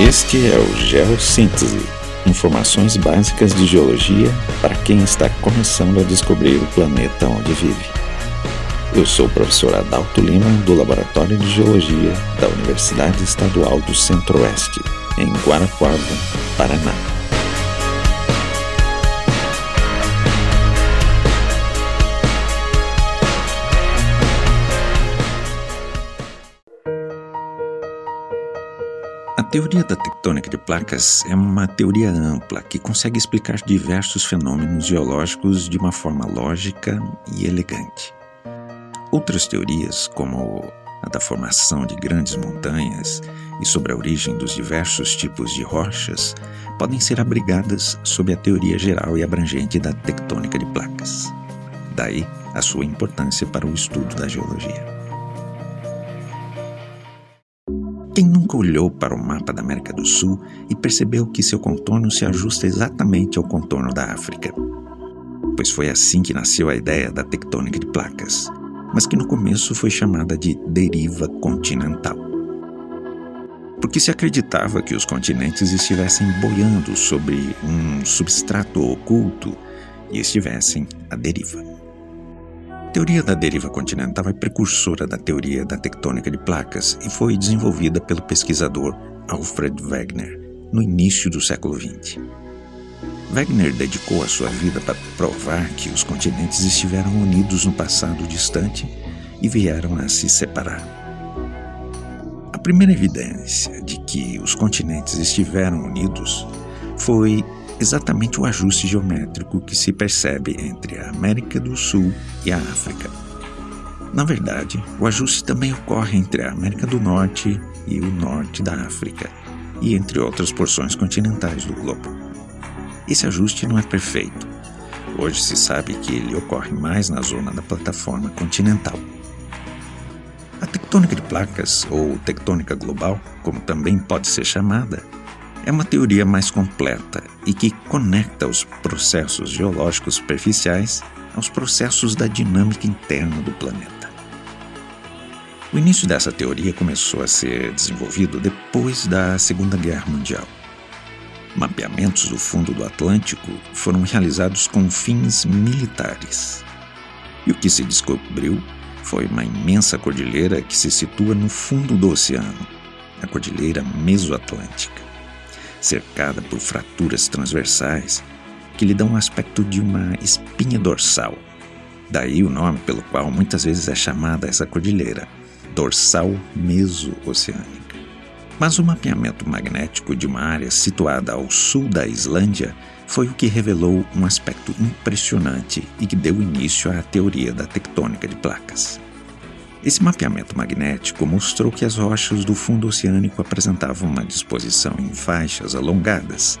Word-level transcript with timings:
Este 0.00 0.46
é 0.46 0.56
o 0.56 0.76
Geossíntese, 0.76 1.84
informações 2.24 2.96
básicas 2.96 3.52
de 3.52 3.66
geologia 3.66 4.32
para 4.62 4.76
quem 4.76 5.02
está 5.02 5.28
começando 5.28 5.98
a 5.98 6.04
descobrir 6.04 6.54
o 6.54 6.66
planeta 6.66 7.26
onde 7.26 7.52
vive. 7.54 7.84
Eu 8.94 9.04
sou 9.04 9.26
o 9.26 9.30
professor 9.30 9.74
Adalto 9.74 10.20
Lima, 10.20 10.48
do 10.64 10.74
Laboratório 10.74 11.36
de 11.36 11.50
Geologia 11.50 12.12
da 12.40 12.46
Universidade 12.46 13.24
Estadual 13.24 13.80
do 13.80 13.94
Centro-Oeste, 13.94 14.80
em 15.18 15.32
Guarapuava, 15.44 15.98
Paraná. 16.56 16.94
Teoria 29.58 29.82
da 29.82 29.96
tectônica 29.96 30.48
de 30.48 30.56
placas 30.56 31.24
é 31.28 31.34
uma 31.34 31.66
teoria 31.66 32.12
ampla 32.12 32.62
que 32.62 32.78
consegue 32.78 33.18
explicar 33.18 33.56
diversos 33.56 34.24
fenômenos 34.24 34.86
geológicos 34.86 35.68
de 35.68 35.76
uma 35.76 35.90
forma 35.90 36.24
lógica 36.26 37.02
e 37.36 37.44
elegante. 37.44 38.14
Outras 39.10 39.48
teorias, 39.48 40.06
como 40.06 40.62
a 41.02 41.08
da 41.08 41.18
formação 41.18 41.84
de 41.84 41.96
grandes 41.96 42.36
montanhas 42.36 43.20
e 43.60 43.66
sobre 43.66 43.92
a 43.92 43.96
origem 43.96 44.38
dos 44.38 44.54
diversos 44.54 45.16
tipos 45.16 45.52
de 45.52 45.64
rochas, 45.64 46.36
podem 46.78 47.00
ser 47.00 47.20
abrigadas 47.20 47.98
sob 48.04 48.32
a 48.32 48.36
teoria 48.36 48.78
geral 48.78 49.18
e 49.18 49.24
abrangente 49.24 49.80
da 49.80 49.92
tectônica 49.92 50.56
de 50.56 50.66
placas. 50.66 51.32
Daí 51.96 52.24
a 52.54 52.62
sua 52.62 52.84
importância 52.84 53.44
para 53.44 53.66
o 53.66 53.74
estudo 53.74 54.14
da 54.14 54.28
geologia. 54.28 54.97
Quem 58.18 58.26
nunca 58.26 58.56
olhou 58.56 58.90
para 58.90 59.14
o 59.14 59.24
mapa 59.24 59.52
da 59.52 59.62
América 59.62 59.92
do 59.92 60.04
Sul 60.04 60.40
e 60.68 60.74
percebeu 60.74 61.24
que 61.24 61.40
seu 61.40 61.60
contorno 61.60 62.10
se 62.10 62.24
ajusta 62.24 62.66
exatamente 62.66 63.38
ao 63.38 63.44
contorno 63.44 63.94
da 63.94 64.06
África? 64.06 64.52
Pois 65.54 65.70
foi 65.70 65.88
assim 65.88 66.20
que 66.20 66.34
nasceu 66.34 66.68
a 66.68 66.74
ideia 66.74 67.12
da 67.12 67.22
tectônica 67.22 67.78
de 67.78 67.86
placas, 67.86 68.50
mas 68.92 69.06
que 69.06 69.14
no 69.14 69.28
começo 69.28 69.72
foi 69.72 69.88
chamada 69.88 70.36
de 70.36 70.58
deriva 70.66 71.28
continental. 71.28 72.16
Porque 73.80 74.00
se 74.00 74.10
acreditava 74.10 74.82
que 74.82 74.96
os 74.96 75.04
continentes 75.04 75.70
estivessem 75.70 76.26
boiando 76.40 76.96
sobre 76.96 77.54
um 77.62 78.04
substrato 78.04 78.82
oculto 78.82 79.56
e 80.10 80.18
estivessem 80.18 80.88
à 81.08 81.14
deriva. 81.14 81.67
A 82.88 82.90
teoria 82.90 83.22
da 83.22 83.34
deriva 83.34 83.68
continental 83.68 84.26
é 84.30 84.32
precursora 84.32 85.06
da 85.06 85.18
teoria 85.18 85.62
da 85.62 85.76
tectônica 85.76 86.30
de 86.30 86.38
placas 86.38 86.98
e 87.04 87.10
foi 87.10 87.36
desenvolvida 87.36 88.00
pelo 88.00 88.22
pesquisador 88.22 88.96
Alfred 89.28 89.82
Wegener 89.82 90.40
no 90.72 90.82
início 90.82 91.30
do 91.30 91.38
século 91.38 91.78
XX. 91.78 92.18
Wegener 93.30 93.74
dedicou 93.74 94.22
a 94.22 94.26
sua 94.26 94.48
vida 94.48 94.80
para 94.80 94.96
provar 95.18 95.68
que 95.74 95.90
os 95.90 96.02
continentes 96.02 96.60
estiveram 96.60 97.14
unidos 97.14 97.66
no 97.66 97.74
passado 97.74 98.26
distante 98.26 98.88
e 99.42 99.48
vieram 99.50 99.96
a 99.98 100.08
se 100.08 100.26
separar. 100.26 100.82
A 102.54 102.58
primeira 102.58 102.92
evidência 102.94 103.82
de 103.82 104.00
que 104.00 104.40
os 104.40 104.54
continentes 104.54 105.18
estiveram 105.18 105.84
unidos 105.84 106.46
foi 106.96 107.44
exatamente 107.80 108.40
o 108.40 108.44
ajuste 108.44 108.86
geométrico 108.86 109.60
que 109.60 109.74
se 109.74 109.92
percebe 109.92 110.56
entre 110.58 110.98
a 110.98 111.10
América 111.10 111.60
do 111.60 111.76
Sul 111.76 112.12
e 112.44 112.52
a 112.52 112.56
África. 112.56 113.10
Na 114.12 114.24
verdade, 114.24 114.82
o 114.98 115.06
ajuste 115.06 115.44
também 115.44 115.72
ocorre 115.72 116.18
entre 116.18 116.42
a 116.42 116.52
América 116.52 116.86
do 116.86 116.98
Norte 116.98 117.60
e 117.86 118.00
o 118.00 118.10
norte 118.10 118.62
da 118.62 118.74
África, 118.74 119.30
e 119.80 119.94
entre 119.94 120.18
outras 120.18 120.50
porções 120.50 120.94
continentais 120.94 121.64
do 121.64 121.74
globo. 121.74 122.08
Esse 123.06 123.26
ajuste 123.26 123.66
não 123.66 123.78
é 123.78 123.82
perfeito. 123.82 124.46
Hoje 125.18 125.42
se 125.42 125.56
sabe 125.56 125.94
que 125.94 126.14
ele 126.14 126.34
ocorre 126.34 126.72
mais 126.72 127.08
na 127.08 127.22
zona 127.22 127.50
da 127.50 127.62
plataforma 127.62 128.30
continental. 128.30 128.98
A 130.60 130.66
tectônica 130.66 131.14
de 131.14 131.22
placas, 131.22 131.86
ou 131.90 132.18
tectônica 132.18 132.74
global, 132.74 133.20
como 133.42 133.60
também 133.60 133.98
pode 133.98 134.26
ser 134.26 134.44
chamada, 134.44 135.02
é 135.68 135.70
uma 135.70 135.84
teoria 135.84 136.24
mais 136.24 136.50
completa 136.50 137.22
e 137.44 137.52
que 137.52 137.70
conecta 137.90 138.48
os 138.48 138.64
processos 138.64 139.50
geológicos 139.50 140.14
superficiais 140.14 141.02
aos 141.36 141.50
processos 141.50 142.16
da 142.16 142.26
dinâmica 142.26 142.86
interna 142.86 143.36
do 143.42 143.52
planeta. 143.52 144.08
O 145.70 145.76
início 145.76 146.08
dessa 146.08 146.32
teoria 146.32 146.72
começou 146.72 147.22
a 147.22 147.26
ser 147.26 147.70
desenvolvido 147.74 148.40
depois 148.40 149.06
da 149.06 149.38
Segunda 149.38 149.76
Guerra 149.76 150.06
Mundial. 150.06 150.48
Mapeamentos 151.54 152.30
do 152.30 152.38
fundo 152.38 152.72
do 152.72 152.82
Atlântico 152.86 153.52
foram 153.74 154.00
realizados 154.00 154.66
com 154.66 154.90
fins 154.90 155.44
militares. 155.44 156.64
E 157.46 157.50
o 157.50 157.54
que 157.54 157.68
se 157.68 157.84
descobriu 157.84 158.58
foi 159.02 159.26
uma 159.26 159.44
imensa 159.44 159.98
cordilheira 159.98 160.62
que 160.62 160.74
se 160.74 160.90
situa 160.90 161.34
no 161.34 161.50
fundo 161.50 161.94
do 161.94 162.08
oceano, 162.08 162.66
a 163.22 163.26
Cordilheira 163.26 163.82
Mesoatlântica 163.82 165.07
cercada 165.80 166.42
por 166.42 166.58
fraturas 166.58 167.28
transversais 167.28 168.22
que 168.76 168.84
lhe 168.84 168.94
dão 168.94 169.12
o 169.12 169.16
aspecto 169.16 169.64
de 169.64 169.80
uma 169.80 170.14
espinha 170.22 170.78
dorsal. 170.78 171.34
Daí 172.08 172.42
o 172.44 172.48
nome 172.48 172.78
pelo 172.86 173.02
qual 173.02 173.30
muitas 173.30 173.64
vezes 173.64 173.88
é 173.88 173.94
chamada 173.94 174.46
essa 174.46 174.64
cordilheira, 174.64 175.28
dorsal 175.74 176.32
meso-oceânica. 176.54 177.96
Mas 178.58 178.78
o 178.78 178.84
mapeamento 178.84 179.48
magnético 179.48 180.16
de 180.16 180.26
uma 180.26 180.40
área 180.40 180.70
situada 180.70 181.32
ao 181.32 181.50
sul 181.50 181.88
da 181.88 182.06
Islândia 182.06 182.74
foi 183.06 183.26
o 183.26 183.34
que 183.34 183.46
revelou 183.46 184.04
um 184.16 184.24
aspecto 184.24 184.74
impressionante 184.80 185.86
e 186.00 186.06
que 186.06 186.16
deu 186.16 186.34
início 186.40 186.90
à 186.90 187.02
teoria 187.02 187.52
da 187.52 187.66
tectônica 187.66 188.26
de 188.26 188.36
placas. 188.36 189.00
Esse 189.84 190.02
mapeamento 190.02 190.56
magnético 190.56 191.24
mostrou 191.24 191.70
que 191.70 191.84
as 191.84 191.96
rochas 191.96 192.44
do 192.44 192.54
fundo 192.54 192.88
oceânico 192.88 193.40
apresentavam 193.40 194.10
uma 194.10 194.24
disposição 194.24 194.94
em 194.98 195.14
faixas 195.14 195.74
alongadas 195.74 196.58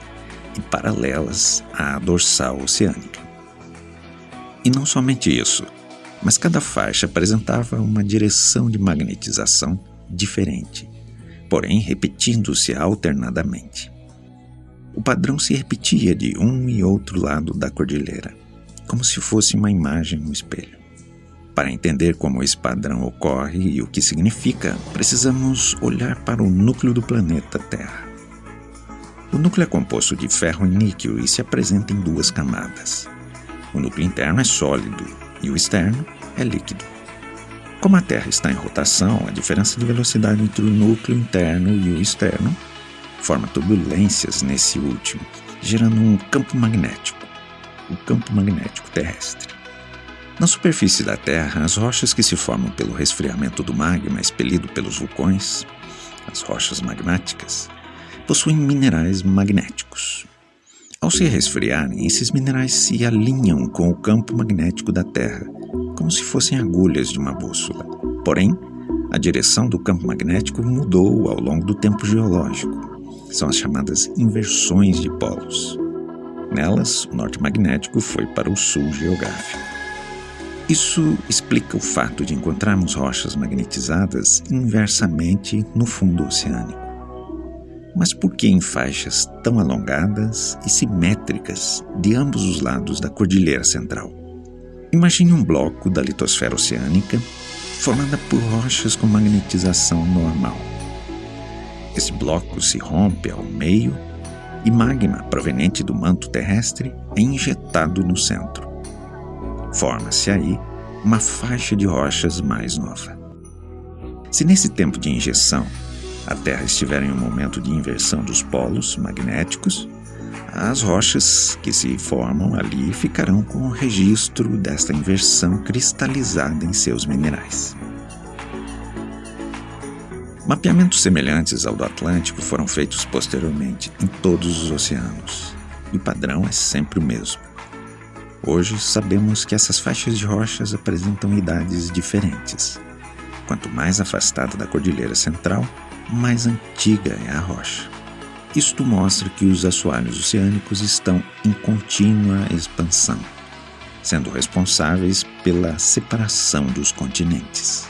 e 0.56 0.60
paralelas 0.60 1.64
à 1.72 1.98
dorsal 1.98 2.60
oceânica. 2.60 3.20
E 4.64 4.70
não 4.70 4.86
somente 4.86 5.36
isso, 5.36 5.66
mas 6.22 6.38
cada 6.38 6.60
faixa 6.60 7.06
apresentava 7.06 7.76
uma 7.76 8.04
direção 8.04 8.70
de 8.70 8.78
magnetização 8.78 9.78
diferente, 10.08 10.88
porém 11.48 11.80
repetindo-se 11.80 12.74
alternadamente. 12.74 13.90
O 14.94 15.02
padrão 15.02 15.38
se 15.38 15.54
repetia 15.54 16.14
de 16.14 16.36
um 16.38 16.68
e 16.68 16.82
outro 16.82 17.20
lado 17.20 17.52
da 17.52 17.70
cordilheira, 17.70 18.34
como 18.86 19.04
se 19.04 19.20
fosse 19.20 19.56
uma 19.56 19.70
imagem 19.70 20.18
no 20.18 20.32
espelho. 20.32 20.78
Para 21.58 21.72
entender 21.72 22.14
como 22.14 22.40
esse 22.40 22.56
padrão 22.56 23.02
ocorre 23.02 23.58
e 23.58 23.82
o 23.82 23.86
que 23.88 24.00
significa, 24.00 24.78
precisamos 24.92 25.76
olhar 25.80 26.14
para 26.22 26.40
o 26.40 26.48
núcleo 26.48 26.94
do 26.94 27.02
planeta 27.02 27.58
Terra. 27.58 28.06
O 29.32 29.38
núcleo 29.38 29.64
é 29.64 29.66
composto 29.66 30.14
de 30.14 30.28
ferro 30.28 30.64
e 30.64 30.68
níquel 30.68 31.18
e 31.18 31.26
se 31.26 31.40
apresenta 31.40 31.92
em 31.92 32.00
duas 32.00 32.30
camadas. 32.30 33.08
O 33.74 33.80
núcleo 33.80 34.06
interno 34.06 34.40
é 34.40 34.44
sólido 34.44 35.04
e 35.42 35.50
o 35.50 35.56
externo 35.56 36.06
é 36.36 36.44
líquido. 36.44 36.84
Como 37.80 37.96
a 37.96 38.02
Terra 38.02 38.28
está 38.28 38.52
em 38.52 38.54
rotação, 38.54 39.24
a 39.26 39.32
diferença 39.32 39.80
de 39.80 39.84
velocidade 39.84 40.40
entre 40.40 40.62
o 40.62 40.70
núcleo 40.70 41.18
interno 41.18 41.70
e 41.70 41.90
o 41.90 42.00
externo 42.00 42.56
forma 43.20 43.48
turbulências 43.48 44.42
nesse 44.42 44.78
último, 44.78 45.22
gerando 45.60 46.00
um 46.00 46.16
campo 46.30 46.56
magnético, 46.56 47.26
o 47.90 47.96
campo 47.96 48.32
magnético 48.32 48.88
terrestre. 48.92 49.57
Na 50.40 50.46
superfície 50.46 51.02
da 51.02 51.16
Terra, 51.16 51.64
as 51.64 51.76
rochas 51.76 52.14
que 52.14 52.22
se 52.22 52.36
formam 52.36 52.70
pelo 52.70 52.94
resfriamento 52.94 53.60
do 53.60 53.74
magma 53.74 54.20
expelido 54.20 54.68
pelos 54.68 54.98
vulcões, 54.98 55.66
as 56.30 56.42
rochas 56.42 56.80
magmáticas, 56.80 57.68
possuem 58.24 58.56
minerais 58.56 59.24
magnéticos. 59.24 60.26
Ao 61.00 61.10
se 61.10 61.24
resfriarem, 61.24 62.06
esses 62.06 62.30
minerais 62.30 62.72
se 62.72 63.04
alinham 63.04 63.66
com 63.66 63.88
o 63.88 63.96
campo 63.96 64.36
magnético 64.36 64.92
da 64.92 65.02
Terra, 65.02 65.44
como 65.96 66.10
se 66.10 66.22
fossem 66.22 66.56
agulhas 66.56 67.08
de 67.08 67.18
uma 67.18 67.32
bússola. 67.32 67.84
Porém, 68.24 68.56
a 69.10 69.18
direção 69.18 69.68
do 69.68 69.78
campo 69.80 70.06
magnético 70.06 70.62
mudou 70.64 71.30
ao 71.30 71.40
longo 71.40 71.66
do 71.66 71.74
tempo 71.74 72.06
geológico. 72.06 73.26
São 73.32 73.48
as 73.48 73.56
chamadas 73.56 74.06
inversões 74.16 75.00
de 75.00 75.10
polos. 75.18 75.76
Nelas, 76.52 77.06
o 77.06 77.16
norte 77.16 77.42
magnético 77.42 78.00
foi 78.00 78.24
para 78.26 78.48
o 78.48 78.56
sul 78.56 78.92
geográfico. 78.92 79.77
Isso 80.68 81.16
explica 81.30 81.78
o 81.78 81.80
fato 81.80 82.26
de 82.26 82.34
encontrarmos 82.34 82.94
rochas 82.94 83.34
magnetizadas 83.34 84.42
inversamente 84.50 85.64
no 85.74 85.86
fundo 85.86 86.24
oceânico. 86.24 86.78
Mas 87.96 88.12
por 88.12 88.36
que 88.36 88.48
em 88.48 88.60
faixas 88.60 89.24
tão 89.42 89.58
alongadas 89.58 90.58
e 90.66 90.68
simétricas 90.68 91.82
de 92.00 92.14
ambos 92.14 92.44
os 92.44 92.60
lados 92.60 93.00
da 93.00 93.08
Cordilheira 93.08 93.64
Central? 93.64 94.12
Imagine 94.92 95.32
um 95.32 95.42
bloco 95.42 95.88
da 95.88 96.02
litosfera 96.02 96.54
oceânica 96.54 97.18
formada 97.80 98.18
por 98.28 98.38
rochas 98.38 98.94
com 98.94 99.06
magnetização 99.06 100.04
normal. 100.04 100.56
Esse 101.96 102.12
bloco 102.12 102.60
se 102.60 102.76
rompe 102.76 103.30
ao 103.30 103.42
meio 103.42 103.96
e 104.66 104.70
magma 104.70 105.22
proveniente 105.24 105.82
do 105.82 105.94
manto 105.94 106.28
terrestre 106.28 106.94
é 107.16 107.20
injetado 107.22 108.04
no 108.04 108.16
centro. 108.18 108.67
Forma-se 109.78 110.28
aí 110.28 110.58
uma 111.04 111.20
faixa 111.20 111.76
de 111.76 111.86
rochas 111.86 112.40
mais 112.40 112.76
nova. 112.76 113.16
Se 114.28 114.44
nesse 114.44 114.70
tempo 114.70 114.98
de 114.98 115.08
injeção 115.08 115.64
a 116.26 116.34
Terra 116.34 116.64
estiver 116.64 117.00
em 117.04 117.12
um 117.12 117.16
momento 117.16 117.60
de 117.60 117.70
inversão 117.70 118.20
dos 118.24 118.42
polos 118.42 118.96
magnéticos, 118.96 119.88
as 120.52 120.82
rochas 120.82 121.56
que 121.62 121.72
se 121.72 121.96
formam 121.96 122.56
ali 122.56 122.92
ficarão 122.92 123.40
com 123.40 123.68
o 123.68 123.70
registro 123.70 124.48
desta 124.56 124.92
inversão 124.92 125.62
cristalizada 125.62 126.64
em 126.64 126.72
seus 126.72 127.06
minerais. 127.06 127.76
Mapeamentos 130.44 131.00
semelhantes 131.00 131.64
ao 131.66 131.76
do 131.76 131.84
Atlântico 131.84 132.42
foram 132.42 132.66
feitos 132.66 133.04
posteriormente 133.04 133.92
em 134.02 134.08
todos 134.08 134.60
os 134.64 134.70
oceanos, 134.72 135.54
e 135.92 135.96
o 135.98 136.00
padrão 136.00 136.44
é 136.44 136.52
sempre 136.52 136.98
o 136.98 137.02
mesmo. 137.02 137.47
Hoje 138.50 138.78
sabemos 138.80 139.44
que 139.44 139.54
essas 139.54 139.78
faixas 139.78 140.16
de 140.16 140.24
rochas 140.24 140.72
apresentam 140.72 141.36
idades 141.36 141.90
diferentes. 141.90 142.80
Quanto 143.46 143.68
mais 143.68 144.00
afastada 144.00 144.56
da 144.56 144.66
Cordilheira 144.66 145.14
Central, 145.14 145.68
mais 146.08 146.46
antiga 146.46 147.14
é 147.26 147.30
a 147.30 147.40
rocha. 147.40 147.90
Isto 148.56 148.82
mostra 148.82 149.28
que 149.28 149.44
os 149.44 149.66
assoalhos 149.66 150.18
oceânicos 150.18 150.80
estão 150.80 151.22
em 151.44 151.52
contínua 151.52 152.46
expansão, 152.50 153.20
sendo 154.02 154.30
responsáveis 154.30 155.24
pela 155.44 155.78
separação 155.78 156.64
dos 156.68 156.90
continentes. 156.90 157.86